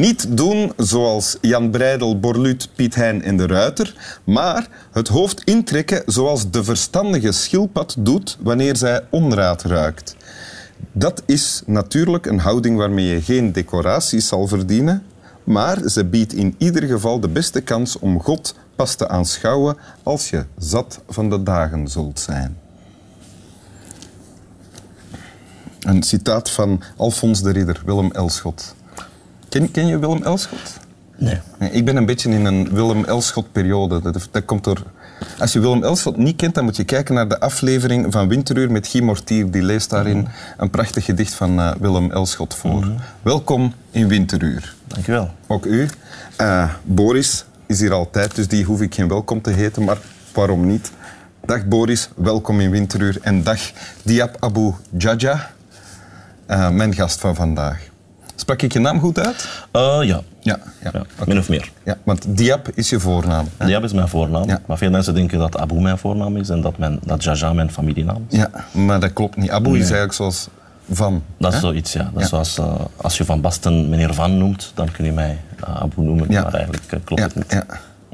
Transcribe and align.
Niet 0.00 0.36
doen 0.36 0.72
zoals 0.76 1.36
Jan 1.40 1.70
Breidel, 1.70 2.18
Borluut, 2.18 2.68
Piet 2.74 2.94
Hein 2.94 3.22
en 3.22 3.36
de 3.36 3.46
Ruiter, 3.46 4.18
maar 4.24 4.68
het 4.92 5.08
hoofd 5.08 5.42
intrekken 5.44 6.02
zoals 6.06 6.50
de 6.50 6.64
verstandige 6.64 7.32
schildpad 7.32 7.94
doet 7.98 8.36
wanneer 8.40 8.76
zij 8.76 9.00
onraad 9.10 9.62
ruikt. 9.62 10.16
Dat 10.92 11.22
is 11.26 11.62
natuurlijk 11.66 12.26
een 12.26 12.38
houding 12.38 12.76
waarmee 12.76 13.06
je 13.06 13.22
geen 13.22 13.52
decoraties 13.52 14.28
zal 14.28 14.46
verdienen, 14.46 15.02
maar 15.44 15.88
ze 15.88 16.04
biedt 16.04 16.32
in 16.32 16.54
ieder 16.58 16.82
geval 16.82 17.20
de 17.20 17.28
beste 17.28 17.60
kans 17.60 17.98
om 17.98 18.22
God 18.22 18.54
pas 18.76 18.94
te 18.94 19.08
aanschouwen 19.08 19.76
als 20.02 20.30
je 20.30 20.44
zat 20.58 21.00
van 21.08 21.30
de 21.30 21.42
dagen 21.42 21.88
zult 21.88 22.20
zijn. 22.20 22.56
Een 25.80 26.02
citaat 26.02 26.50
van 26.50 26.82
Alfons 26.96 27.42
de 27.42 27.50
Ridder, 27.50 27.82
Willem 27.84 28.10
Elschot. 28.12 28.74
Ken, 29.48 29.70
ken 29.70 29.86
je 29.86 29.98
Willem 29.98 30.22
Elschot? 30.22 30.78
Nee. 31.16 31.40
Nee, 31.58 31.70
Ik 31.70 31.84
ben 31.84 31.96
een 31.96 32.06
beetje 32.06 32.30
in 32.30 32.44
een 32.44 32.72
Willem 32.72 33.04
Elschot-periode. 33.04 34.00
Dat, 34.00 34.28
dat 34.30 34.44
komt 34.44 34.64
door... 34.64 34.82
Als 35.38 35.52
je 35.52 35.60
Willem 35.60 35.84
Elschot 35.84 36.16
niet 36.16 36.36
kent, 36.36 36.54
dan 36.54 36.64
moet 36.64 36.76
je 36.76 36.84
kijken 36.84 37.14
naar 37.14 37.28
de 37.28 37.40
aflevering 37.40 38.12
van 38.12 38.28
Winteruur 38.28 38.70
met 38.70 38.86
Guy 38.86 39.02
Mortier. 39.02 39.50
Die 39.50 39.62
leest 39.62 39.90
daarin 39.90 40.28
een 40.56 40.70
prachtig 40.70 41.04
gedicht 41.04 41.34
van 41.34 41.60
eh, 41.60 41.72
Willem 41.80 42.10
Elschot 42.10 42.54
voor. 42.54 42.88
Welkom 43.22 43.74
in 43.90 44.08
Winteruur. 44.08 44.74
Dank 44.86 45.06
u 45.06 45.12
wel. 45.12 45.30
Ook 45.46 45.66
u. 45.66 45.88
Eh, 46.36 46.70
Boris 46.82 47.44
is 47.66 47.80
hier 47.80 47.92
altijd, 47.92 48.34
dus 48.34 48.48
die 48.48 48.64
hoef 48.64 48.80
ik 48.80 48.94
geen 48.94 49.08
welkom 49.08 49.42
te 49.42 49.50
heten, 49.50 49.84
maar 49.84 49.98
waarom 50.32 50.66
niet? 50.66 50.90
Dag 51.44 51.66
Boris, 51.66 52.08
welkom 52.16 52.60
in 52.60 52.70
Winteruur. 52.70 53.18
En 53.22 53.42
dag 53.42 53.60
Diab 54.02 54.36
Abu 54.40 54.72
Jaja, 54.98 55.50
eh, 56.46 56.70
mijn 56.70 56.94
gast 56.94 57.20
van 57.20 57.34
vandaag. 57.34 57.89
Sprak 58.40 58.62
ik 58.62 58.72
je 58.72 58.78
naam 58.78 59.00
goed 59.00 59.18
uit? 59.18 59.48
Eh, 59.72 59.98
ja, 60.02 60.20
Ja, 60.40 60.58
ja. 60.82 61.02
min 61.26 61.38
of 61.38 61.48
meer. 61.48 61.70
ja 61.84 61.96
want 62.04 62.24
Diab 62.28 62.68
is 62.74 62.90
je 62.90 63.00
voornaam. 63.00 63.46
hè? 63.56 63.66
Diab 63.66 63.84
is 63.84 63.92
mijn 63.92 64.08
voornaam, 64.08 64.48
Ja. 64.48 64.60
maar 64.66 64.78
veel 64.78 64.90
mensen 64.90 65.14
denken 65.14 65.38
dat 65.38 65.58
Abu 65.58 65.74
mijn 65.80 65.98
voornaam 65.98 66.36
is 66.36 66.48
en 66.48 66.60
dat, 66.60 66.78
mijn, 66.78 66.98
dat 67.04 67.24
Jaja 67.24 67.52
mijn 67.52 67.70
familienaam 67.70 68.24
is. 68.28 68.36
Ja, 68.38 68.50
maar 68.72 69.00
dat 69.00 69.12
klopt 69.12 69.36
niet. 69.36 69.50
Abu 69.50 69.70
is 69.74 69.80
eigenlijk 69.82 70.12
zoals 70.12 70.48
van. 70.90 71.22
Dat 71.38 71.52
is 71.54 71.60
zoiets, 71.60 71.92
ja. 71.92 72.10
Dat 72.14 72.22
is 72.22 72.28
zoals 72.28 72.58
eh, 72.58 72.74
als 72.96 73.18
je 73.18 73.24
Van 73.24 73.40
Basten 73.40 73.88
meneer 73.88 74.14
Van 74.14 74.38
noemt, 74.38 74.72
dan 74.74 74.90
kun 74.92 75.04
je 75.04 75.12
mij 75.12 75.38
eh, 75.66 75.76
Abu 75.82 76.02
noemen, 76.02 76.26
maar 76.32 76.54
eigenlijk 76.54 76.84
klopt 77.04 77.22
het 77.22 77.34
niet. 77.34 77.64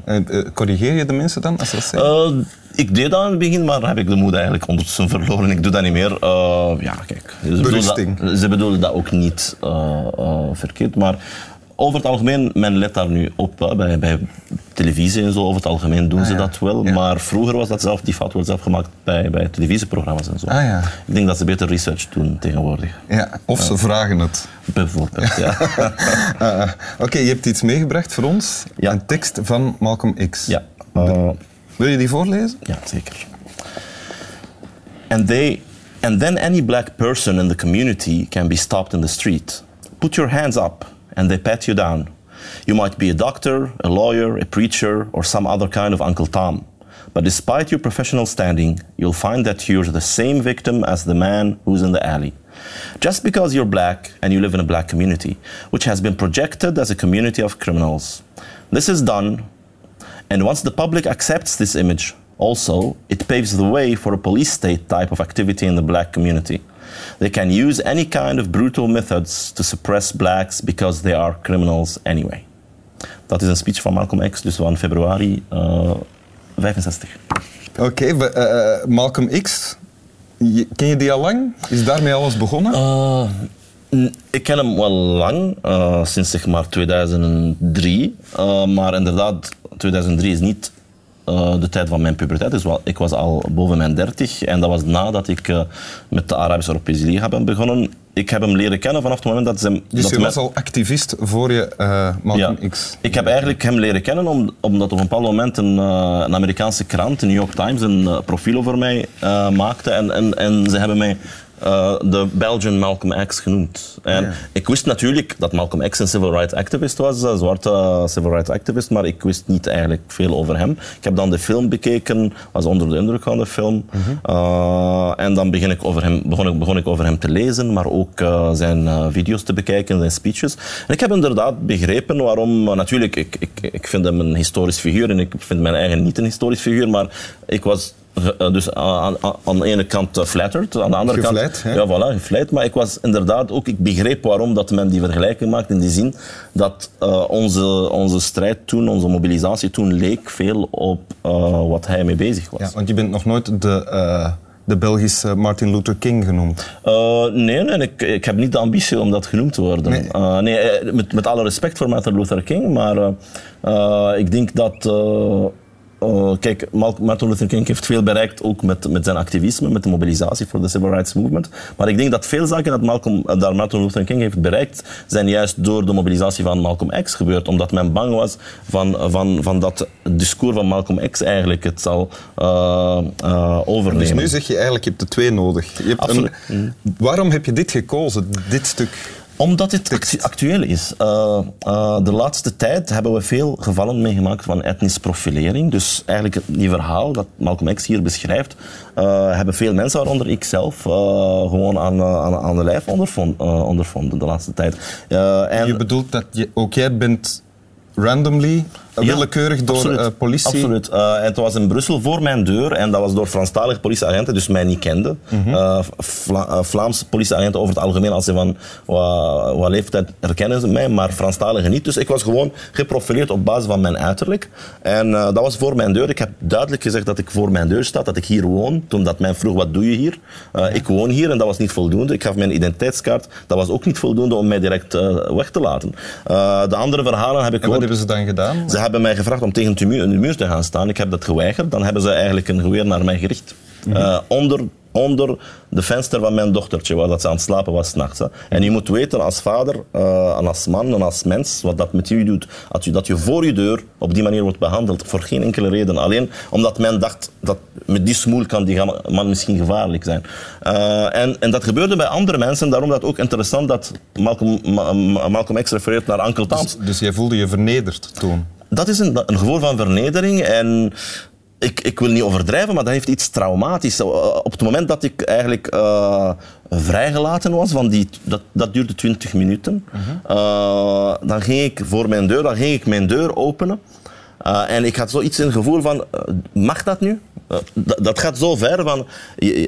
Eh, 0.07 0.41
corrigeer 0.53 0.93
je 0.93 1.05
de 1.05 1.13
mensen 1.13 1.41
dan 1.41 1.57
als 1.57 1.69
ze 1.69 1.75
dat 1.75 1.85
zeggen? 1.85 2.09
Eh, 2.09 2.79
ik 2.79 2.95
deed 2.95 3.11
dat 3.11 3.23
in 3.23 3.29
het 3.29 3.39
begin, 3.39 3.65
maar 3.65 3.87
heb 3.87 3.97
ik 3.97 4.07
de 4.07 4.15
moed 4.15 4.33
eigenlijk 4.33 4.67
ondertussen 4.67 5.09
verloren. 5.09 5.49
Ik 5.49 5.63
doe 5.63 5.71
dat 5.71 5.81
niet 5.81 5.91
meer. 5.91 6.17
Eh, 6.19 6.73
ja, 6.79 6.95
kijk. 7.07 7.35
Ze 7.43 7.49
bedoelen, 7.49 8.15
dat, 8.15 8.39
ze 8.39 8.47
bedoelen 8.47 8.79
dat 8.79 8.93
ook 8.93 9.11
niet 9.11 9.57
verkeerd. 10.53 10.95
Maar 10.95 11.15
over 11.79 11.97
het 11.99 12.07
algemeen, 12.07 12.51
men 12.53 12.77
let 12.77 12.93
daar 12.93 13.09
nu 13.09 13.31
op. 13.35 13.73
bij, 13.77 13.99
bij 13.99 14.19
televisie 14.73 15.23
en 15.23 15.33
zo, 15.33 15.39
over 15.41 15.55
het 15.55 15.65
algemeen 15.65 16.09
doen 16.09 16.19
Ah, 16.19 16.25
ze 16.25 16.31
ja. 16.31 16.37
dat 16.37 16.59
wel. 16.59 16.85
Ja. 16.85 16.93
Maar 16.93 17.19
vroeger 17.19 17.55
was 17.57 17.67
dat 17.67 17.81
zelf, 17.81 18.01
die 18.01 18.13
fout 18.13 18.33
wordt 18.33 18.47
zelf 18.47 18.61
gemaakt 18.61 18.89
bij, 19.03 19.29
bij 19.29 19.47
televisieprogramma's 19.47 20.27
en 20.29 20.39
zo. 20.39 20.47
Ah, 20.47 20.63
ja. 20.63 20.79
Ik 21.05 21.13
denk 21.13 21.27
dat 21.27 21.37
ze 21.37 21.45
beter 21.45 21.67
research 21.67 22.09
doen 22.09 22.37
tegenwoordig. 22.39 22.99
ja, 23.09 23.29
of 23.45 23.61
ze 23.61 23.77
vragen 23.77 24.19
het. 24.19 24.47
Bijvoorbeeld, 24.65 25.35
ja. 25.37 25.57
Ah, 26.39 26.59
ah. 26.59 26.69
Oké, 26.99 27.17
je 27.17 27.27
hebt 27.27 27.45
iets 27.45 27.61
meegebracht 27.61 28.13
voor 28.13 28.23
ons. 28.23 28.63
Ja. 28.75 28.91
Een 28.91 29.05
tekst 29.05 29.39
van 29.43 29.75
Malcolm 29.79 30.29
X. 30.29 30.45
ja. 30.45 30.63
Wil 31.75 31.87
je 31.87 31.97
die 31.97 32.09
voorlezen? 32.09 32.57
Ja, 32.61 32.77
zeker. 32.85 33.25
And 35.07 35.27
they 35.27 35.61
and 36.01 36.19
then 36.19 36.37
any 36.39 36.63
black 36.63 36.95
person 36.95 37.39
in 37.39 37.47
the 37.47 37.55
community 37.55 38.27
can 38.29 38.47
be 38.47 38.55
stopped 38.55 38.93
in 38.93 39.01
the 39.01 39.07
street. 39.07 39.63
Put 39.97 40.15
your 40.15 40.31
hands 40.31 40.55
up 40.55 40.95
and 41.17 41.29
they 41.29 41.37
pat 41.37 41.67
you 41.67 41.73
down. 41.73 42.09
You 42.65 42.75
might 42.75 42.97
be 42.97 43.09
a 43.09 43.13
doctor, 43.13 43.73
a 43.83 43.89
lawyer, 43.89 44.37
a 44.37 44.45
preacher, 44.45 45.09
or 45.11 45.23
some 45.25 45.45
other 45.45 45.67
kind 45.67 45.93
of 45.93 46.01
Uncle 46.01 46.27
Tom. 46.27 46.65
But 47.13 47.25
despite 47.25 47.71
your 47.71 47.79
professional 47.79 48.25
standing, 48.25 48.79
you'll 48.95 49.11
find 49.27 49.45
that 49.45 49.67
you're 49.67 49.83
the 49.83 49.99
same 49.99 50.41
victim 50.41 50.85
as 50.85 51.03
the 51.03 51.15
man 51.15 51.59
who's 51.65 51.81
in 51.81 51.91
the 51.91 52.05
alley. 52.05 52.33
Just 53.01 53.21
because 53.21 53.53
you're 53.53 53.65
black 53.65 54.13
and 54.21 54.31
you 54.31 54.39
live 54.39 54.53
in 54.53 54.61
a 54.61 54.71
black 54.71 54.87
community, 54.87 55.35
which 55.71 55.83
has 55.83 55.99
been 55.99 56.15
projected 56.15 56.77
as 56.77 56.89
a 56.89 56.95
community 56.95 57.41
of 57.41 57.59
criminals. 57.59 58.23
This 58.71 58.87
is 58.87 59.01
done 59.01 59.43
and 60.29 60.43
once 60.43 60.61
the 60.61 60.71
public 60.71 61.05
accepts 61.05 61.55
this 61.55 61.75
image, 61.75 62.13
also, 62.37 62.97
it 63.09 63.27
paves 63.27 63.55
the 63.55 63.67
way 63.67 63.95
for 63.95 64.13
a 64.13 64.17
police 64.17 64.51
state 64.51 64.89
type 64.89 65.11
of 65.11 65.21
activity 65.21 65.65
in 65.65 65.75
the 65.75 65.81
black 65.81 66.13
community. 66.13 66.61
They 67.17 67.29
can 67.29 67.51
use 67.51 67.83
any 67.83 68.05
kind 68.05 68.39
of 68.39 68.49
brutal 68.49 68.87
methods 68.87 69.51
to 69.51 69.63
suppress 69.63 70.11
blacks 70.11 70.61
because 70.61 71.01
they 71.01 71.13
are 71.13 71.35
criminals 71.41 71.99
anyway. 72.03 72.43
Dat 73.25 73.41
is 73.41 73.47
een 73.47 73.57
speech 73.57 73.81
van 73.81 73.93
Malcolm 73.93 74.29
X, 74.29 74.41
dus 74.41 74.55
van 74.55 74.77
februari 74.77 75.43
eh 75.49 75.91
65. 76.57 77.09
Oké, 77.79 78.05
eh, 78.05 78.75
eh, 78.81 78.85
Malcolm 78.87 79.41
X. 79.41 79.77
Ken 80.75 80.87
je 80.87 80.95
die 80.95 81.11
al 81.11 81.19
lang? 81.19 81.53
Is 81.69 81.85
daarmee 81.85 82.13
alles 82.13 82.37
begonnen? 82.37 82.73
Uh, 82.73 84.09
ik 84.29 84.43
ken 84.43 84.57
hem 84.57 84.75
wel 84.75 84.91
lang, 84.91 85.57
sinds 86.03 86.29
zeg 86.29 86.47
maar 86.47 86.69
2003. 86.69 88.15
Eh, 88.35 88.65
maar 88.65 88.93
inderdaad, 88.93 89.49
2003 89.77 90.31
is 90.31 90.39
niet 90.39 90.71
eh, 91.27 91.59
de 91.59 91.69
tijd 91.69 91.89
van 91.89 92.01
mijn 92.01 92.15
puberteit. 92.15 92.51
Dus 92.51 92.63
wel, 92.63 92.81
ik 92.83 92.97
was 92.97 93.11
al 93.11 93.43
boven 93.51 93.77
mijn 93.77 93.95
30 93.95 94.43
en 94.43 94.59
dat 94.59 94.69
was 94.69 94.83
nadat 94.83 95.27
ik 95.27 95.47
eh, 95.47 95.61
met 96.09 96.29
de 96.29 96.35
Arabische 96.35 96.71
Europese 96.71 97.05
Liga 97.05 97.29
ben 97.29 97.45
begonnen. 97.45 97.91
Ik 98.13 98.29
heb 98.29 98.41
hem 98.41 98.55
leren 98.55 98.79
kennen 98.79 99.01
vanaf 99.01 99.17
het 99.17 99.25
moment 99.25 99.45
dat 99.45 99.59
ze... 99.59 99.81
dus 99.89 100.01
dat 100.01 100.11
je 100.11 100.19
was 100.19 100.35
al 100.35 100.51
activist 100.53 101.15
voor 101.19 101.51
je 101.51 101.67
eh, 101.77 102.15
Malcolm 102.23 102.57
ja. 102.61 102.69
X. 102.69 102.97
Ik 103.01 103.13
heb 103.13 103.25
eigenlijk 103.25 103.63
hem 103.63 103.79
leren 103.79 104.01
kennen 104.01 104.27
om, 104.27 104.51
omdat 104.59 104.91
op 104.91 104.97
een 104.97 105.03
bepaald 105.03 105.23
moment 105.23 105.57
een, 105.57 105.77
een 105.77 106.35
Amerikaanse 106.35 106.85
krant, 106.85 107.19
de 107.19 107.25
New 107.25 107.35
York 107.35 107.53
Times, 107.53 107.81
een 107.81 108.21
profiel 108.25 108.57
over 108.57 108.77
mij 108.77 109.05
maakte. 109.53 109.91
En, 109.91 110.11
en, 110.11 110.37
en 110.37 110.69
ze 110.69 110.77
hebben 110.77 110.97
mij 110.97 111.17
eh, 111.59 111.95
de 112.01 112.27
Belgian 112.31 112.79
Malcolm 112.79 113.25
X 113.25 113.39
genoemd. 113.39 113.97
En 114.03 114.23
Ja. 114.23 114.31
ik 114.51 114.67
wist 114.67 114.85
natuurlijk 114.85 115.35
dat 115.37 115.51
Malcolm 115.53 115.89
X 115.89 115.99
een 115.99 116.07
civil 116.07 116.31
rights 116.31 116.53
activist 116.53 116.97
was, 116.97 117.21
een 117.21 117.37
zwarte 117.37 118.03
civil 118.05 118.29
rights 118.31 118.49
activist, 118.49 118.89
maar 118.89 119.05
ik 119.05 119.21
wist 119.21 119.43
niet 119.45 119.67
eigenlijk 119.67 120.01
veel 120.07 120.35
over 120.35 120.57
hem. 120.57 120.71
Ik 120.71 121.03
heb 121.03 121.15
dan 121.15 121.29
de 121.29 121.39
film 121.39 121.69
bekeken, 121.69 122.33
was 122.51 122.65
onder 122.65 122.89
de 122.89 122.95
indruk 122.97 123.23
van 123.23 123.37
de 123.37 123.45
film. 123.45 123.85
Eh, 124.23 125.13
en 125.17 125.33
dan 125.33 125.51
begin 125.51 125.71
ik 125.71 125.83
over 125.85 126.03
hem, 126.03 126.21
begon, 126.25 126.47
ik, 126.47 126.59
begon 126.59 126.77
ik 126.77 126.87
over 126.87 127.05
hem 127.05 127.19
te 127.19 127.29
lezen, 127.29 127.73
maar 127.73 127.85
ook 127.85 128.19
eh, 128.21 128.49
zijn 128.53 128.87
eh, 128.87 129.05
video's 129.09 129.43
te 129.43 129.53
bekijken, 129.53 129.97
zijn 129.97 130.11
speeches. 130.11 130.55
En 130.87 130.93
ik 130.93 130.99
heb 130.99 131.11
inderdaad 131.11 131.65
begrepen 131.65 132.23
waarom, 132.23 132.67
eh, 132.67 132.75
natuurlijk, 132.75 133.15
ik, 133.15 133.35
ik, 133.39 133.69
ik 133.71 133.87
vind 133.87 134.05
hem 134.05 134.19
een 134.19 134.35
historisch 134.35 134.79
figuur 134.79 135.09
en 135.09 135.19
ik 135.19 135.33
vind 135.37 135.59
mijn 135.59 135.75
eigen 135.75 136.03
niet 136.03 136.17
een 136.17 136.23
historisch 136.23 136.59
figuur, 136.61 136.89
maar 136.89 137.07
ik 137.45 137.63
was 137.63 137.93
eh, 137.93 137.96
dus 138.51 138.73
aan, 138.73 139.15
aan, 139.21 139.33
aan 139.43 139.59
de 139.59 139.65
ene 139.65 139.85
kant 139.85 140.17
eh, 140.17 140.23
flattered, 140.23 140.81
aan 140.81 140.91
de 140.91 140.97
andere 140.97 141.21
hè? 141.21 141.33
kant... 141.33 141.63
Ja, 141.63 141.87
voilà, 141.87 142.13
gevleid. 142.13 142.51
Maar 142.51 142.65
ik 142.65 142.73
was 142.73 142.99
inderdaad 143.01 143.51
ook... 143.51 143.67
Ik 143.67 143.79
begreep 143.79 144.23
waarom 144.23 144.53
dat 144.53 144.71
men 144.71 144.89
die 144.89 144.99
vergelijking 144.99 145.51
maakt 145.51 145.69
in 145.69 145.79
die 145.79 145.89
zin 145.89 146.13
dat 146.51 146.91
eh, 146.99 147.29
onze, 147.29 147.91
onze 147.91 148.19
strijd 148.19 148.57
toen, 148.65 148.89
onze 148.89 149.07
mobilisatie 149.07 149.69
toen 149.69 149.93
leek 149.93 150.29
veel 150.29 150.67
op 150.71 151.01
eh, 151.21 151.67
wat 151.67 151.87
hij 151.87 152.03
mee 152.03 152.15
bezig 152.15 152.49
was. 152.49 152.59
Ja, 152.59 152.69
want 152.73 152.87
je 152.87 152.93
bent 152.93 153.09
nog 153.09 153.25
nooit 153.25 153.61
de, 153.61 153.85
eh, 153.89 154.31
de 154.63 154.77
Belgische 154.77 155.35
Martin 155.35 155.71
Luther 155.71 155.95
King 155.95 156.25
genoemd. 156.25 156.69
Eh, 156.83 157.25
nee, 157.25 157.63
nee 157.63 157.77
ik, 157.77 158.01
ik 158.01 158.25
heb 158.25 158.35
niet 158.35 158.51
de 158.51 158.57
ambitie 158.57 158.99
om 158.99 159.11
dat 159.11 159.25
genoemd 159.25 159.53
te 159.53 159.61
worden. 159.61 159.91
Nee. 159.91 160.07
Eh, 160.11 160.39
nee, 160.39 160.57
eh, 160.57 160.93
met, 160.93 161.13
met 161.13 161.27
alle 161.27 161.43
respect 161.43 161.77
voor 161.77 161.89
Martin 161.89 162.15
Luther 162.15 162.43
King, 162.43 162.73
maar 162.73 162.97
eh, 162.97 163.09
eh, 163.61 164.19
ik 164.19 164.31
denk 164.31 164.55
dat. 164.55 164.91
Eh, 165.99 166.31
kijk, 166.39 166.67
Martin 166.99 167.27
Luther 167.27 167.47
King 167.47 167.67
heeft 167.67 167.85
veel 167.85 168.03
bereikt, 168.03 168.43
ook 168.43 168.61
met, 168.63 168.89
met 168.89 169.03
zijn 169.05 169.17
activisme, 169.17 169.69
met 169.69 169.83
de 169.83 169.89
mobilisatie 169.89 170.45
voor 170.47 170.61
de 170.61 170.67
Civil 170.67 170.89
Rights 170.89 171.13
Movement. 171.13 171.49
Maar 171.77 171.87
ik 171.89 171.97
denk 171.97 172.11
dat 172.11 172.25
veel 172.25 172.47
zaken 172.47 172.71
dat, 172.71 172.81
Malcolm, 172.81 173.23
eh, 173.25 173.39
dat 173.39 173.53
Martin 173.55 173.81
Luther 173.81 174.03
King 174.03 174.21
heeft 174.21 174.41
bereikt, 174.41 174.83
zijn 175.07 175.27
juist 175.27 175.63
door 175.63 175.85
de 175.85 175.93
mobilisatie 175.93 176.43
van 176.43 176.59
Malcolm 176.59 177.03
X 177.03 177.13
gebeurd. 177.15 177.47
Omdat 177.47 177.71
men 177.71 177.91
bang 177.93 178.13
was 178.13 178.37
van, 178.69 178.95
van, 179.11 179.39
van 179.43 179.59
dat 179.59 179.87
het 180.03 180.19
discours 180.19 180.55
van 180.55 180.65
Malcolm 180.65 181.09
X 181.09 181.21
eigenlijk 181.21 181.63
het 181.63 181.81
zal 181.81 182.09
eh, 182.35 183.59
overnemen. 183.65 183.99
Dus 183.99 184.13
nu 184.13 184.27
zeg 184.27 184.47
je 184.47 184.53
eigenlijk, 184.53 184.83
je 184.83 184.89
hebt 184.89 185.01
de 185.01 185.07
twee 185.07 185.31
nodig. 185.31 185.77
Je 185.77 185.83
hebt 185.87 186.01
een- 186.47 186.73
waarom 186.97 187.31
heb 187.31 187.45
je 187.45 187.53
dit 187.53 187.71
gekozen, 187.71 188.29
dit 188.49 188.67
stuk? 188.67 189.16
Omdat 189.37 189.71
het 189.71 189.93
actu- 189.93 190.19
actueel 190.21 190.63
is. 190.63 190.93
Uh, 191.01 191.39
uh, 191.67 192.03
de 192.03 192.11
laatste 192.11 192.55
tijd 192.55 192.89
hebben 192.89 193.13
we 193.13 193.21
veel 193.21 193.57
gevallen 193.59 194.01
meegemaakt 194.01 194.43
van 194.43 194.63
etnische 194.63 194.99
profilering. 194.99 195.71
Dus 195.71 196.03
eigenlijk 196.05 196.41
die 196.45 196.69
verhaal 196.69 197.13
dat 197.13 197.25
Malcolm 197.35 197.73
X 197.73 197.85
hier 197.85 198.01
beschrijft, 198.01 198.55
uh, 198.95 199.35
hebben 199.35 199.53
veel 199.53 199.73
mensen, 199.73 199.99
waaronder 199.99 200.29
ik 200.29 200.43
zelf, 200.43 200.81
gewoon 200.81 201.79
aan, 201.79 202.03
aan, 202.03 202.35
aan 202.35 202.55
de 202.55 202.63
lijf 202.63 202.87
ondervonden, 202.87 203.65
ondervonden 203.65 204.19
de 204.19 204.25
laatste 204.25 204.53
tijd. 204.53 205.05
en... 205.49 205.67
Je 205.67 205.75
bedoelt 205.75 206.11
dat 206.11 206.25
je, 206.31 206.49
ook 206.53 206.73
jij 206.73 206.97
bent 206.97 207.43
randomly, 207.95 208.65
willekeurig 209.05 209.63
door 209.63 209.75
absoluut, 209.75 209.99
uh, 209.99 210.05
politie? 210.17 210.47
Absoluut. 210.47 210.89
En 210.89 211.23
het 211.23 211.35
was 211.35 211.55
in 211.55 211.67
Brussel 211.67 212.01
voor 212.01 212.21
mijn 212.21 212.43
deur 212.43 212.71
en 212.71 212.91
dat 212.91 213.01
was 213.01 213.13
door 213.13 213.27
Franstalige 213.27 213.79
politieagenten, 213.79 214.33
dus 214.33 214.47
mij 214.47 214.63
niet 214.63 214.79
kenden. 214.79 215.19
Mm 215.29 215.43
-hmm. 215.43 215.83
Vla 215.97 216.63
Vlaamse 216.63 217.07
politieagenten 217.07 217.59
over 217.59 217.75
het 217.75 217.83
algemeen, 217.83 218.11
als 218.11 218.25
ze 218.25 218.33
van 218.33 218.57
wat, 218.85 219.55
wat 219.55 219.69
leeftijd 219.69 220.09
herkennen 220.19 220.61
ze 220.61 220.67
mij, 220.67 220.89
maar 220.89 221.11
Franstaligen 221.11 221.71
niet. 221.71 221.85
Dus 221.85 221.97
ik 221.97 222.07
was 222.07 222.23
gewoon 222.23 222.51
geprofileerd 222.71 223.29
op 223.29 223.45
basis 223.45 223.65
van 223.65 223.81
mijn 223.81 223.97
uiterlijk. 223.97 224.49
En 224.81 225.11
dat 225.11 225.39
was 225.39 225.57
voor 225.57 225.75
mijn 225.75 225.93
deur. 225.93 226.09
Ik 226.09 226.19
heb 226.19 226.29
duidelijk 226.39 226.81
gezegd 226.81 227.05
dat 227.05 227.17
ik 227.17 227.31
voor 227.31 227.51
mijn 227.51 227.67
deur 227.67 227.83
sta, 227.83 228.01
dat 228.01 228.17
ik 228.17 228.25
hier 228.25 228.45
woon. 228.45 228.83
Toen 228.87 229.03
dat 229.03 229.19
mij 229.19 229.35
vroeg, 229.35 229.55
wat 229.55 229.73
doe 229.73 229.91
je 229.91 229.97
hier? 229.97 230.17
Ik 230.73 230.87
woon 230.87 231.09
hier 231.09 231.31
en 231.31 231.37
dat 231.37 231.47
was 231.47 231.57
niet 231.57 231.71
voldoende. 231.71 232.13
Ik 232.13 232.23
gaf 232.23 232.35
mijn 232.35 232.55
identiteitskaart, 232.55 233.27
dat 233.47 233.57
was 233.57 233.69
ook 233.69 233.85
niet 233.85 233.99
voldoende 233.99 234.35
om 234.35 234.47
mij 234.47 234.59
direct 234.59 234.93
weg 235.33 235.49
te 235.49 235.59
laten. 235.59 235.91
de 236.69 236.75
andere 236.75 237.03
verhalen 237.03 237.43
heb 237.43 237.53
ik 237.53 237.63
En 237.63 237.69
wat 237.69 237.79
hebben 237.79 237.97
ze 237.97 238.05
dan 238.05 238.25
gedaan? 238.25 238.69
Ze 238.69 238.77
hebben 238.87 239.01
mij 239.01 239.15
gevraagd 239.15 239.41
om 239.41 239.51
tegen 239.51 239.75
de 239.75 239.85
muur, 239.85 240.09
de 240.09 240.17
muur 240.17 240.35
te 240.35 240.45
gaan 240.45 240.63
staan. 240.63 240.89
Ik 240.89 240.97
heb 240.97 241.11
dat 241.11 241.25
geweigerd. 241.25 241.71
Dan 241.71 241.83
hebben 241.83 242.01
ze 242.01 242.09
eigenlijk 242.09 242.47
een 242.47 242.61
geweer 242.61 242.85
naar 242.85 243.03
mij 243.03 243.19
gericht. 243.19 243.55
Mm 243.85 243.93
-hmm. 243.93 244.01
uh, 244.01 244.19
onder, 244.27 244.59
onder 244.91 245.37
de 245.69 245.81
venster 245.81 246.19
van 246.19 246.33
mijn 246.33 246.51
dochtertje, 246.51 246.95
waar 246.95 247.07
dat 247.07 247.21
ze 247.21 247.27
aan 247.27 247.33
het 247.33 247.43
slapen 247.43 247.73
was 247.73 247.89
s'nachts. 247.89 248.21
En 248.49 248.63
je 248.63 248.71
moet 248.71 248.87
weten 248.87 249.23
als 249.23 249.41
vader, 249.41 249.75
uh, 249.95 250.37
en 250.37 250.47
als 250.47 250.67
man 250.67 250.93
en 250.93 251.01
als 251.01 251.23
mens, 251.23 251.61
wat 251.61 251.77
dat 251.77 251.93
met 251.93 252.09
u 252.09 252.23
doet. 252.23 252.47
Dat 252.71 252.83
je, 252.83 252.91
dat 252.91 253.07
je 253.07 253.17
voor 253.17 253.45
je 253.45 253.53
deur 253.53 253.83
op 253.97 254.13
die 254.13 254.23
manier 254.23 254.41
wordt 254.41 254.59
behandeld. 254.59 255.03
Voor 255.05 255.21
geen 255.21 255.43
enkele 255.43 255.69
reden. 255.69 255.97
Alleen 255.97 256.29
omdat 256.49 256.79
men 256.79 256.99
dacht 256.99 257.31
dat 257.39 257.57
met 257.85 258.05
die 258.05 258.15
smoel 258.15 258.45
kan 258.45 258.65
die 258.65 258.81
man 259.09 259.29
misschien 259.29 259.57
gevaarlijk 259.57 260.03
zijn. 260.03 260.23
Uh, 260.63 261.15
en, 261.15 261.35
en 261.39 261.51
dat 261.51 261.63
gebeurde 261.63 261.95
bij 261.95 262.07
andere 262.07 262.37
mensen. 262.37 262.69
Daarom 262.69 262.89
dat 262.89 263.03
ook 263.03 263.17
interessant 263.17 263.67
dat 263.67 263.91
Malcolm, 264.19 264.59
Malcolm 265.31 265.63
X 265.63 265.71
refereert 265.71 266.07
naar 266.07 266.27
Uncle 266.27 266.45
Tom's. 266.45 266.77
Dus, 266.77 266.85
dus 266.85 266.99
jij 266.99 267.13
voelde 267.13 267.35
je 267.35 267.47
vernederd 267.47 268.19
toen? 268.19 268.45
Dat 268.69 268.87
is 268.87 268.99
een, 268.99 269.21
een 269.25 269.37
gevoel 269.37 269.59
van 269.59 269.77
vernedering 269.77 270.41
en 270.41 270.93
ik, 271.59 271.81
ik 271.81 271.99
wil 271.99 272.09
niet 272.09 272.21
overdrijven, 272.21 272.75
maar 272.75 272.83
dat 272.83 272.93
heeft 272.93 273.07
iets 273.07 273.29
traumatisch. 273.29 274.01
Op 274.01 274.51
het 274.51 274.61
moment 274.61 274.87
dat 274.87 275.03
ik 275.03 275.21
eigenlijk 275.21 275.75
uh, 275.75 276.31
vrijgelaten 276.69 277.51
was, 277.51 277.71
van 277.71 277.87
die, 277.87 278.09
dat, 278.23 278.41
dat 278.51 278.73
duurde 278.73 278.95
20 278.95 279.33
minuten, 279.33 279.85
uh 279.93 280.01
-huh. 280.07 280.37
uh, 280.37 281.27
dan 281.27 281.41
ging 281.41 281.61
ik 281.61 281.81
voor 281.83 282.09
mijn 282.09 282.27
deur, 282.27 282.43
dan 282.43 282.55
ging 282.55 282.73
ik 282.73 282.85
mijn 282.85 283.07
deur 283.07 283.35
openen. 283.35 283.79
En 284.67 284.85
ik 284.85 284.95
had 284.95 285.09
zoiets 285.09 285.39
in 285.39 285.45
het 285.45 285.53
gevoel 285.53 285.81
van, 285.81 286.03
mag 286.53 286.83
dat 286.83 286.99
nu? 286.99 287.21
Uh, 287.51 287.57
dat, 287.73 287.97
dat 288.01 288.19
gaat 288.19 288.37
zo 288.37 288.55
ver 288.55 288.83
van... 288.83 289.05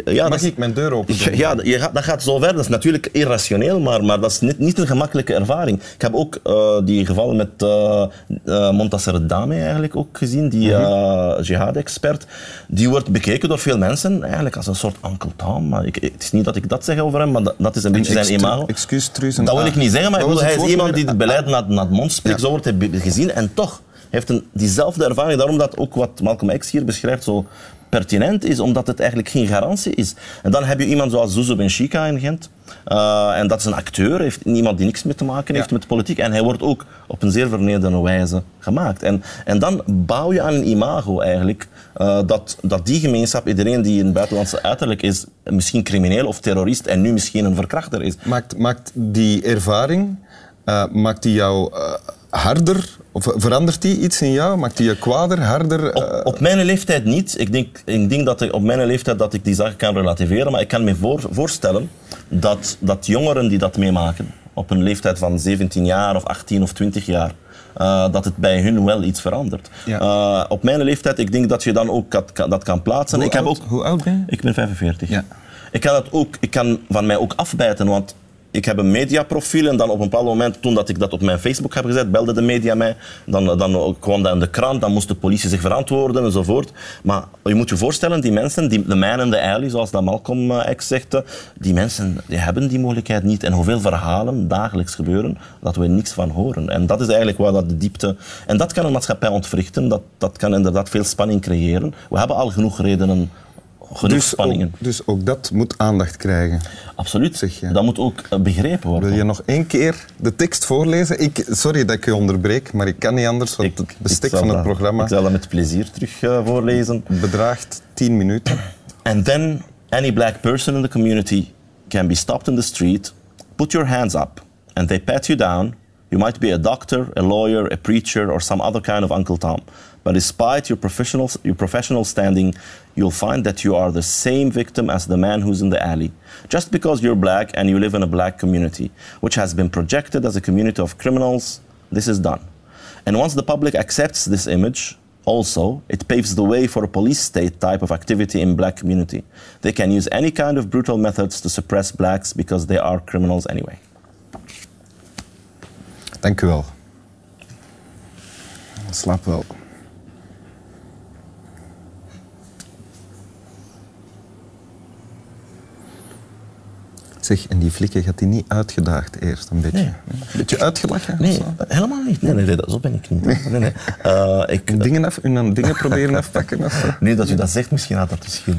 Ja, 0.05 0.27
Mag 0.27 0.39
dat, 0.39 0.41
ik 0.41 0.57
mijn 0.57 0.73
deur 0.73 0.93
open 0.93 1.17
doen? 1.17 1.35
Ja, 1.37 1.55
je 1.63 1.79
gaat, 1.79 1.93
dat 1.93 2.03
gaat 2.03 2.23
zo 2.23 2.39
ver. 2.39 2.51
Dat 2.53 2.61
is 2.61 2.67
natuurlijk 2.67 3.09
irrationeel, 3.11 3.79
maar, 3.79 4.03
maar 4.03 4.19
dat 4.19 4.31
is 4.31 4.39
niet, 4.39 4.59
niet 4.59 4.79
een 4.79 4.87
gemakkelijke 4.87 5.33
ervaring. 5.33 5.79
Ik 5.95 6.01
heb 6.01 6.13
ook 6.13 6.39
uh, 6.47 6.77
die 6.83 7.05
gevallen 7.05 7.35
met 7.35 7.49
uh, 7.57 8.71
Montasser 8.71 9.27
Dame 9.27 9.59
eigenlijk 9.61 9.95
ook 9.95 10.17
gezien, 10.17 10.49
die 10.49 10.73
-huh. 10.73 11.43
jihad-expert. 11.43 12.25
Die 12.67 12.89
wordt 12.89 13.09
bekeken 13.09 13.49
door 13.49 13.59
veel 13.59 13.77
mensen 13.77 14.23
eigenlijk 14.23 14.55
als 14.55 14.67
een 14.67 14.75
soort 14.75 14.95
Uncle 15.05 15.31
Tom. 15.35 15.67
Maar 15.67 15.85
ik, 15.85 15.95
het 15.95 16.23
is 16.23 16.31
niet 16.31 16.45
dat 16.45 16.55
ik 16.55 16.69
dat 16.69 16.85
zeg 16.85 16.99
over 16.99 17.19
hem, 17.19 17.31
maar 17.31 17.43
dat, 17.43 17.55
dat 17.57 17.75
is 17.75 17.83
een 17.83 17.91
beetje 17.91 18.23
zijn 18.23 18.39
imago. 18.39 18.65
Dat 19.43 19.55
wil 19.55 19.65
ik 19.65 19.75
niet 19.75 19.91
zeggen, 19.91 20.11
maar 20.11 20.19
ik 20.19 20.27
bedoel, 20.27 20.43
hij 20.43 20.55
is 20.55 20.63
iemand 20.63 20.93
die 20.93 21.05
het 21.05 21.17
beleid 21.17 21.45
naar, 21.45 21.63
naar 21.67 21.83
het 21.83 21.93
mond 21.93 22.11
spreekt. 22.11 22.39
Ja. 22.39 22.43
Zo 22.45 22.49
wordt 22.49 22.65
hij 22.65 22.89
gezien 22.91 23.31
en 23.31 23.53
toch 23.53 23.81
heeft 24.09 24.29
een, 24.29 24.47
diezelfde 24.53 25.05
ervaring. 25.05 25.37
Daarom 25.37 25.57
dat 25.57 25.77
ook 25.77 25.95
wat 25.95 26.21
Malcolm 26.21 26.57
X 26.57 26.71
hier 26.71 26.85
beschrijft 26.85 27.23
zo 27.23 27.45
pertinent 27.89 28.45
is, 28.45 28.59
omdat 28.59 28.87
het 28.87 28.99
eigenlijk 28.99 29.29
geen 29.29 29.47
garantie 29.47 29.95
is. 29.95 30.15
En 30.43 30.51
dan 30.51 30.63
heb 30.63 30.79
je 30.79 30.85
iemand 30.85 31.11
zoals 31.11 31.33
Zuzo 31.33 31.55
Benchika 31.55 32.05
in 32.05 32.19
Gent. 32.19 32.49
Uh, 32.87 33.37
en 33.37 33.47
dat 33.47 33.59
is 33.59 33.65
een 33.65 33.73
acteur, 33.73 34.19
heeft 34.19 34.41
iemand 34.43 34.77
die 34.77 34.85
niks 34.85 35.03
mee 35.03 35.15
te 35.15 35.23
maken 35.23 35.55
heeft 35.55 35.69
ja. 35.69 35.75
met 35.75 35.87
politiek. 35.87 36.17
En 36.17 36.31
hij 36.31 36.41
wordt 36.41 36.61
ook 36.61 36.85
op 37.07 37.21
een 37.21 37.31
zeer 37.31 37.49
vernederende 37.49 38.01
wijze 38.01 38.43
gemaakt. 38.59 39.03
En, 39.03 39.23
en 39.45 39.59
dan 39.59 39.81
bouw 39.85 40.33
je 40.33 40.41
aan 40.41 40.53
een 40.53 40.67
imago 40.67 41.19
eigenlijk, 41.19 41.67
uh, 41.97 42.19
dat, 42.25 42.57
dat 42.61 42.85
die 42.85 42.99
gemeenschap, 42.99 43.47
iedereen 43.47 43.81
die 43.81 44.03
een 44.03 44.13
buitenlandse 44.13 44.63
uiterlijk 44.63 45.01
is, 45.01 45.25
misschien 45.43 45.83
crimineel 45.83 46.27
of 46.27 46.39
terrorist 46.39 46.85
en 46.85 47.01
nu 47.01 47.13
misschien 47.13 47.45
een 47.45 47.55
verkrachter 47.55 48.01
is. 48.01 48.15
Maakt, 48.25 48.57
maakt 48.57 48.91
die 48.93 49.43
ervaring, 49.43 50.17
uh, 50.65 50.85
maakt 50.91 51.23
die 51.23 51.33
jou 51.33 51.73
harder? 52.29 52.97
Of 53.25 53.33
verandert 53.35 53.81
die 53.81 53.99
iets 53.99 54.21
in 54.21 54.31
jou? 54.31 54.57
Maakt 54.57 54.77
die 54.77 54.87
je 54.87 54.97
kwader, 54.97 55.41
harder? 55.43 55.93
Op, 55.93 56.21
op, 56.23 56.39
mijn 56.39 56.63
leeftijd 56.63 57.05
niet. 57.05 57.39
Ik 57.39 57.51
denk, 57.51 57.81
ik 57.85 58.09
denk 58.09 58.25
dat 58.25 58.41
ik 58.41 58.53
op 58.53 58.61
mijn 58.61 58.85
leeftijd 58.85 59.19
dat 59.19 59.33
ik 59.33 59.43
die 59.43 59.53
zaken 59.53 59.75
kan 59.75 59.93
relativeren. 59.93 60.51
Maar 60.51 60.61
ik 60.61 60.67
kan 60.67 60.83
me 60.83 60.95
voor, 60.95 61.21
voorstellen 61.31 61.89
dat, 62.27 62.77
dat 62.79 63.05
jongeren 63.05 63.47
die 63.47 63.57
dat 63.57 63.77
meemaken, 63.77 64.33
op 64.53 64.69
een 64.69 64.83
leeftijd 64.83 65.19
van 65.19 65.39
17 65.39 65.85
jaar 65.85 66.15
of 66.15 66.23
18 66.23 66.61
of 66.61 66.73
20 66.73 67.05
jaar, 67.05 67.31
uh, 67.77 68.11
dat 68.11 68.25
het 68.25 68.35
bij 68.35 68.61
hun 68.61 68.85
wel 68.85 69.03
iets 69.03 69.21
verandert. 69.21 69.69
Ja. 69.85 70.01
Uh, 70.01 70.45
op 70.49 70.63
mijn 70.63 70.81
leeftijd, 70.81 71.19
ik 71.19 71.31
denk 71.31 71.49
dat 71.49 71.63
je 71.63 71.73
dan 71.73 71.89
ook 71.89 72.11
dat, 72.11 72.31
dat 72.35 72.63
kan 72.63 72.81
plaatsen. 72.81 73.17
Hoe, 73.17 73.27
ik 73.27 73.35
oud, 73.35 73.47
heb 73.47 73.63
ook, 73.63 73.69
hoe 73.69 73.83
oud 73.83 74.03
ben 74.03 74.25
je? 74.27 74.33
Ik 74.33 74.41
ben 74.41 74.53
45. 74.53 75.09
Ja. 75.09 75.23
Ik 75.71 75.81
kan, 75.81 75.93
dat 75.93 76.07
ook, 76.11 76.35
ik 76.39 76.51
kan 76.51 76.79
van 76.89 77.05
mij 77.05 77.17
ook 77.17 77.33
afbijten, 77.35 77.87
want 77.87 78.15
ik 78.51 78.65
heb 78.65 78.77
een 78.77 78.91
mediaprofiel 78.91 79.67
en 79.67 79.77
dan 79.77 79.89
op 79.89 79.95
een 79.99 80.09
bepaald 80.09 80.25
moment, 80.25 80.61
toen 80.61 80.73
dat 80.73 80.89
ik 80.89 80.99
dat 80.99 81.13
op 81.13 81.21
mijn 81.21 81.39
Facebook 81.39 81.73
heb 81.73 81.85
gezet, 81.85 82.11
belde 82.11 82.33
de 82.33 82.41
media 82.41 82.75
mij. 82.75 82.95
Dan, 83.25 83.57
dan 83.57 83.95
kwam 83.99 84.23
dat 84.23 84.33
in 84.33 84.39
de 84.39 84.49
krant, 84.49 84.81
dan 84.81 84.91
moest 84.91 85.07
de 85.07 85.15
politie 85.15 85.49
zich 85.49 85.61
verantwoorden 85.61 86.23
enzovoort. 86.23 86.71
Maar 87.03 87.23
je 87.43 87.55
moet 87.55 87.69
je 87.69 87.77
voorstellen, 87.77 88.21
die 88.21 88.31
mensen, 88.31 88.69
die, 88.69 88.85
de 88.85 88.95
man 88.95 89.19
en 89.19 89.29
de 89.29 89.41
alley, 89.41 89.69
zoals 89.69 89.91
dat 89.91 90.03
Malcolm 90.03 90.51
X 90.75 90.87
zegt, 90.87 91.21
die 91.59 91.73
mensen 91.73 92.17
die 92.25 92.37
hebben 92.37 92.67
die 92.67 92.79
mogelijkheid 92.79 93.23
niet. 93.23 93.43
En 93.43 93.53
hoeveel 93.53 93.79
verhalen 93.79 94.47
dagelijks 94.47 94.95
gebeuren, 94.95 95.37
dat 95.61 95.75
we 95.75 95.87
niks 95.87 96.11
van 96.11 96.29
horen. 96.29 96.69
En 96.69 96.85
dat 96.85 97.01
is 97.01 97.07
eigenlijk 97.07 97.37
waar 97.37 97.51
dat 97.51 97.69
de 97.69 97.77
diepte... 97.77 98.15
En 98.47 98.57
dat 98.57 98.73
kan 98.73 98.85
een 98.85 98.91
maatschappij 98.91 99.29
ontwrichten, 99.29 99.87
dat, 99.87 100.01
dat 100.17 100.37
kan 100.37 100.53
inderdaad 100.53 100.89
veel 100.89 101.03
spanning 101.03 101.41
creëren. 101.41 101.93
We 102.09 102.17
hebben 102.17 102.35
al 102.35 102.49
genoeg 102.49 102.81
redenen 102.81 103.31
genoeg 103.93 104.15
dus 104.15 104.29
spanningen. 104.29 104.67
Ook, 104.67 104.83
dus 104.83 105.07
ook 105.07 105.25
dat 105.25 105.51
moet 105.53 105.73
aandacht 105.77 106.17
krijgen. 106.17 106.61
Absoluut. 106.95 107.37
Zeg 107.37 107.59
je. 107.59 107.71
Dat 107.71 107.83
moet 107.83 107.99
ook 107.99 108.43
begrepen 108.43 108.89
worden. 108.89 109.09
Wil 109.09 109.17
je 109.17 109.23
nog 109.23 109.41
één 109.45 109.67
keer 109.67 110.05
de 110.17 110.35
tekst 110.35 110.65
voorlezen? 110.65 111.19
Ik, 111.19 111.45
sorry 111.49 111.85
dat 111.85 111.95
ik 111.95 112.05
je 112.05 112.15
onderbreek, 112.15 112.73
maar 112.73 112.87
ik 112.87 112.99
kan 112.99 113.13
niet 113.13 113.25
anders, 113.25 113.55
want 113.55 113.77
het 113.77 113.95
bestek 113.97 114.29
van 114.29 114.47
het 114.47 114.55
dat, 114.55 114.63
programma... 114.63 115.03
Ik 115.03 115.09
zal 115.09 115.23
dat 115.23 115.31
met 115.31 115.47
plezier 115.47 115.91
terug 115.91 116.21
uh, 116.21 116.45
voorlezen. 116.45 117.03
Bedraagt 117.07 117.81
tien 117.93 118.17
minuten. 118.17 118.57
And 119.03 119.25
then 119.25 119.61
any 119.89 120.13
black 120.13 120.41
person 120.41 120.75
in 120.75 120.81
the 120.81 120.89
community 120.89 121.47
can 121.87 122.07
be 122.07 122.15
stopped 122.15 122.47
in 122.47 122.55
the 122.55 122.61
street, 122.61 123.13
put 123.55 123.71
your 123.71 123.87
hands 123.87 124.13
up, 124.13 124.43
and 124.73 124.87
they 124.87 124.99
pat 124.99 125.25
you 125.25 125.37
down. 125.37 125.75
You 126.09 126.23
might 126.23 126.39
be 126.39 126.53
a 126.53 126.57
doctor, 126.57 127.07
a 127.13 127.21
lawyer, 127.21 127.71
a 127.71 127.77
preacher, 127.77 128.31
or 128.31 128.41
some 128.41 128.63
other 128.63 128.81
kind 128.81 129.03
of 129.03 129.11
Uncle 129.11 129.37
Tom. 129.37 129.59
But 130.03 130.13
despite 130.13 130.69
your 130.69 130.77
professional, 130.77 131.29
your 131.43 131.55
professional 131.55 132.05
standing, 132.05 132.53
you'll 132.95 133.11
find 133.11 133.45
that 133.45 133.63
you 133.63 133.75
are 133.75 133.91
the 133.91 134.01
same 134.01 134.49
victim 134.51 134.89
as 134.89 135.07
the 135.07 135.17
man 135.17 135.41
who's 135.41 135.61
in 135.61 135.69
the 135.69 135.81
alley. 135.85 136.11
Just 136.47 136.71
because 136.71 137.03
you're 137.03 137.15
black 137.15 137.51
and 137.53 137.69
you 137.69 137.79
live 137.79 137.93
in 137.93 138.03
a 138.03 138.07
black 138.07 138.37
community, 138.37 138.91
which 139.19 139.35
has 139.35 139.53
been 139.53 139.69
projected 139.69 140.25
as 140.25 140.35
a 140.35 140.41
community 140.41 140.81
of 140.81 140.97
criminals, 140.97 141.61
this 141.91 142.07
is 142.07 142.19
done. 142.19 142.41
And 143.05 143.17
once 143.17 143.33
the 143.33 143.43
public 143.43 143.75
accepts 143.75 144.25
this 144.25 144.47
image, 144.47 144.97
also, 145.25 145.83
it 145.89 146.07
paves 146.07 146.33
the 146.35 146.43
way 146.43 146.65
for 146.65 146.83
a 146.83 146.87
police 146.87 147.19
state 147.19 147.59
type 147.59 147.81
of 147.81 147.91
activity 147.91 148.41
in 148.41 148.55
black 148.55 148.77
community. 148.77 149.23
They 149.61 149.71
can 149.71 149.91
use 149.91 150.07
any 150.11 150.31
kind 150.31 150.57
of 150.57 150.69
brutal 150.69 150.97
methods 150.97 151.41
to 151.41 151.49
suppress 151.49 151.91
blacks 151.91 152.33
because 152.33 152.65
they 152.65 152.77
are 152.77 152.99
criminals 152.99 153.45
anyway. 153.47 153.77
Dank 156.21 156.41
u 156.41 156.47
wel. 156.47 156.65
Slaap 158.91 159.25
wel. 159.25 159.45
Zeg, 167.29 167.47
en 167.47 167.59
die 167.59 167.71
flikken 167.71 168.03
gaat 168.03 168.17
die 168.17 168.27
niet 168.27 168.45
uitgedaagd 168.47 169.21
eerst 169.21 169.49
een 169.49 169.61
beetje? 169.61 169.77
Nee. 169.77 169.85
Een 169.85 170.37
beetje 170.37 170.59
uitgelachen? 170.59 171.17
Nee, 171.19 171.39
helemaal 171.67 172.03
niet. 172.03 172.21
Nee, 172.21 172.33
nee, 172.33 172.45
nee, 172.45 172.57
zo 172.67 172.79
ben 172.79 172.93
ik 172.93 173.09
niet. 173.09 173.25
Nee. 173.25 173.59
Nee, 173.59 173.71
uh, 174.05 174.43
ik, 174.47 174.83
dingen, 174.83 175.05
af, 175.05 175.17
en 175.17 175.53
dingen 175.53 175.75
proberen 175.75 176.15
afpakken? 176.15 176.63
Of? 176.63 176.85
Nee, 176.99 177.15
dat 177.15 177.29
u 177.29 177.35
dat 177.35 177.49
zegt, 177.49 177.71
misschien 177.71 177.97
had 177.97 178.09
dat 178.09 178.23
misschien 178.23 178.57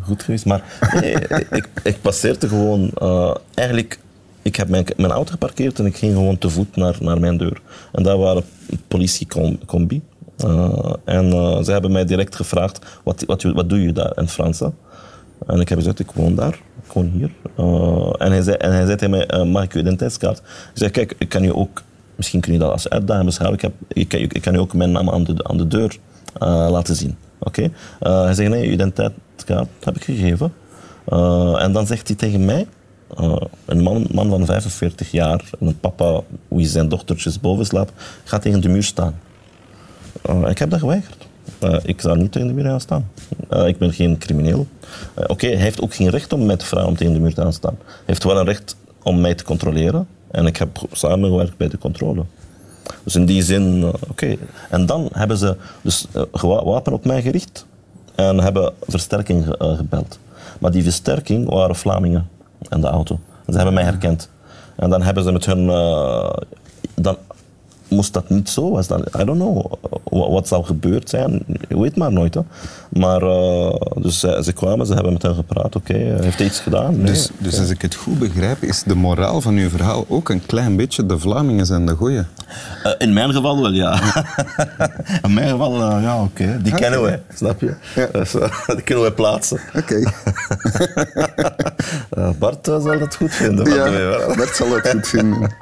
goed 0.00 0.22
geweest. 0.22 0.44
Maar 0.44 0.62
nee, 1.00 1.14
ik, 1.50 1.68
ik 1.82 2.00
passeerde 2.00 2.48
gewoon... 2.48 2.90
Uh, 3.02 3.34
eigenlijk, 3.54 3.98
ik 4.42 4.56
heb 4.56 4.68
mijn, 4.68 4.84
mijn 4.96 5.12
auto 5.12 5.30
geparkeerd 5.30 5.78
en 5.78 5.86
ik 5.86 5.96
ging 5.96 6.12
gewoon 6.12 6.38
te 6.38 6.50
voet 6.50 6.76
naar, 6.76 6.96
naar 7.00 7.20
mijn 7.20 7.36
deur. 7.36 7.60
En 7.92 8.02
daar 8.02 8.18
waren 8.18 8.44
politiecombi. 8.88 10.02
Uh, 10.44 10.92
en 11.04 11.26
uh, 11.26 11.62
ze 11.62 11.72
hebben 11.72 11.92
mij 11.92 12.04
direct 12.04 12.36
gevraagd, 12.36 12.78
wat, 13.04 13.24
wat, 13.26 13.42
wat 13.42 13.68
doe 13.68 13.82
je 13.82 13.92
daar 13.92 14.12
in 14.16 14.28
Frans? 14.28 14.60
En 15.46 15.60
ik 15.60 15.68
heb 15.68 15.78
gezegd, 15.78 15.98
ik 15.98 16.10
woon 16.10 16.34
daar. 16.34 16.58
Gewoon 16.90 17.08
hier. 17.08 17.30
Uh, 17.58 18.12
en, 18.18 18.30
hij 18.30 18.42
zei, 18.42 18.56
en 18.56 18.72
hij 18.72 18.84
zei 18.84 18.96
tegen 18.96 19.10
mij, 19.10 19.34
uh, 19.34 19.44
mag 19.44 19.62
ik 19.62 19.72
uw 19.72 19.80
identiteitskaart? 19.80 20.38
Ik 20.38 20.44
zei, 20.74 20.90
kijk, 20.90 21.14
ik 21.18 21.28
kan 21.28 21.42
je 21.42 21.56
ook, 21.56 21.82
misschien 22.14 22.40
kun 22.40 22.52
je 22.52 22.58
dat 22.58 22.72
als 22.72 22.88
uitdaging 22.88 23.26
beschouwen, 23.26 23.60
ik, 23.88 24.12
heb, 24.12 24.32
ik, 24.32 24.42
kan 24.42 24.52
je 24.52 24.60
ook 24.60 24.74
mijn 24.74 24.92
naam 24.92 25.10
aan 25.10 25.24
de, 25.24 25.44
aan 25.44 25.56
de 25.56 25.66
deur 25.66 25.96
uh, 26.42 26.68
laten 26.70 26.96
zien. 26.96 27.16
Oké? 27.38 27.70
Okay? 28.00 28.24
hij 28.24 28.34
zegt, 28.34 28.50
nee, 28.50 28.66
uw 28.66 28.72
identiteitskaart 28.72 29.68
heb 29.80 29.96
ik 29.96 30.04
gegeven. 30.04 30.52
en 31.58 31.72
dan 31.72 31.86
zegt 31.86 32.06
hij 32.06 32.16
tegen 32.16 32.44
mij, 32.44 32.66
een 33.64 33.82
man, 33.82 34.06
man 34.12 34.28
van 34.28 34.46
45 34.46 35.10
jaar, 35.10 35.50
een 35.60 35.80
papa 35.80 36.20
wie 36.48 36.66
zijn 36.66 36.88
dochtertjes 36.88 37.40
boven 37.40 37.66
slaapt, 37.66 37.92
gaat 38.24 38.42
tegen 38.42 38.60
de 38.60 38.68
muur 38.68 38.82
staan. 38.82 39.14
ik 40.46 40.58
heb 40.58 40.70
dat 40.70 40.80
geweigerd. 40.80 41.19
Uh, 41.64 41.76
ik 41.82 42.00
zou 42.00 42.18
niet 42.18 42.32
tegen 42.32 42.48
de 42.48 42.54
muur 42.54 42.64
gaan 42.64 42.80
staan. 42.80 43.10
Uh, 43.50 43.66
ik 43.66 43.78
ben 43.78 43.92
geen 43.92 44.18
crimineel. 44.18 44.66
Uh, 45.18 45.24
Oké, 45.26 45.46
hij 45.46 45.56
heeft 45.56 45.80
ook 45.80 45.94
geen 45.94 46.08
recht 46.08 46.32
om 46.32 46.46
mij 46.46 46.56
te 46.56 46.64
vragen 46.64 46.88
om 46.88 46.96
tegen 46.96 47.12
de 47.12 47.20
muur 47.20 47.34
te 47.34 47.42
gaan 47.42 47.52
staan. 47.52 47.76
Hij 47.84 47.94
heeft 48.06 48.24
wel 48.24 48.38
een 48.38 48.44
recht 48.44 48.76
om 49.02 49.20
mij 49.20 49.34
te 49.34 49.44
controleren. 49.44 50.06
En 50.30 50.46
ik 50.46 50.56
heb 50.56 50.82
samengewerkt 50.92 51.56
bij 51.56 51.68
de 51.68 51.78
controle. 51.78 52.24
Dus 53.04 53.14
in 53.14 53.24
die 53.24 53.42
zin, 53.42 53.92
oké. 54.08 54.36
En 54.70 54.86
dan 54.86 55.08
hebben 55.12 55.36
ze 55.36 55.56
dus 55.82 56.06
wapen 56.64 56.92
op 56.92 57.04
mij 57.04 57.22
gericht 57.22 57.66
en 58.14 58.40
hebben 58.40 58.72
versterking 58.88 59.44
gebeld. 59.58 60.18
Maar 60.60 60.70
die 60.70 60.82
versterking 60.82 61.48
waren 61.48 61.76
Vlamingen 61.76 62.28
en 62.68 62.80
de 62.80 62.86
auto. 62.86 63.18
Ze 63.46 63.56
hebben 63.56 63.74
mij 63.74 63.84
herkend. 63.84 64.28
En 64.76 64.90
dan 64.90 65.02
hebben 65.02 65.24
ze 65.24 65.32
met 65.32 65.46
hun... 65.46 65.66
dan 66.94 67.16
moest 67.90 68.12
dat 68.12 68.28
niet 68.28 68.48
zo 68.48 68.70
was, 68.70 68.86
dan, 68.86 69.04
I 69.20 69.24
don't 69.24 69.38
know 69.38 69.72
wat 70.10 70.48
zou 70.48 70.64
gebeurd 70.64 71.10
zijn. 71.10 71.44
Je 71.68 71.80
weet 71.80 71.96
maar 71.96 72.12
nooit. 72.12 72.34
Hè. 72.34 72.40
Maar 72.88 73.22
uh, 73.22 73.74
dus 73.96 74.18
ze 74.20 74.52
kwamen, 74.54 74.86
ze 74.86 74.94
hebben 74.94 75.12
met 75.12 75.22
hen 75.22 75.34
gepraat. 75.34 75.76
Oké, 75.76 75.92
okay, 75.92 76.22
heeft 76.22 76.38
hij 76.38 76.46
iets 76.46 76.60
gedaan? 76.60 76.96
Nee. 76.96 77.04
Dus, 77.04 77.30
dus 77.38 77.58
als 77.58 77.70
ik 77.70 77.82
het 77.82 77.94
goed 77.94 78.18
begrijp, 78.18 78.62
is 78.62 78.82
de 78.82 78.94
moraal 78.94 79.40
van 79.40 79.54
uw 79.54 79.68
verhaal 79.68 80.04
ook 80.08 80.28
een 80.28 80.46
klein 80.46 80.76
beetje 80.76 81.06
de 81.06 81.18
Vlamingen 81.18 81.66
zijn 81.66 81.86
de 81.86 81.94
goeie? 81.94 82.18
Uh, 82.18 82.92
in 82.98 83.12
mijn 83.12 83.32
geval 83.32 83.62
wel, 83.62 83.72
ja. 83.72 84.00
in 85.22 85.34
mijn 85.34 85.48
geval, 85.48 85.74
uh, 85.74 86.02
ja, 86.02 86.22
oké. 86.22 86.42
Okay. 86.42 86.56
Die 86.62 86.66
okay. 86.66 86.80
kennen 86.80 87.02
wij, 87.02 87.22
snap 87.34 87.60
je? 87.60 87.74
Ja. 87.94 88.06
Dus, 88.20 88.32
die 88.66 88.82
kunnen 88.82 89.04
wij 89.04 89.12
plaatsen. 89.12 89.60
Oké. 89.74 90.12
Bart 92.38 92.66
zal 92.66 92.98
dat 92.98 93.14
goed 93.14 93.34
vinden. 93.34 93.74
Ja, 93.74 94.34
Bart 94.36 94.56
zal 94.56 94.70
het 94.70 94.88
goed 94.88 95.08
vinden. 95.08 95.54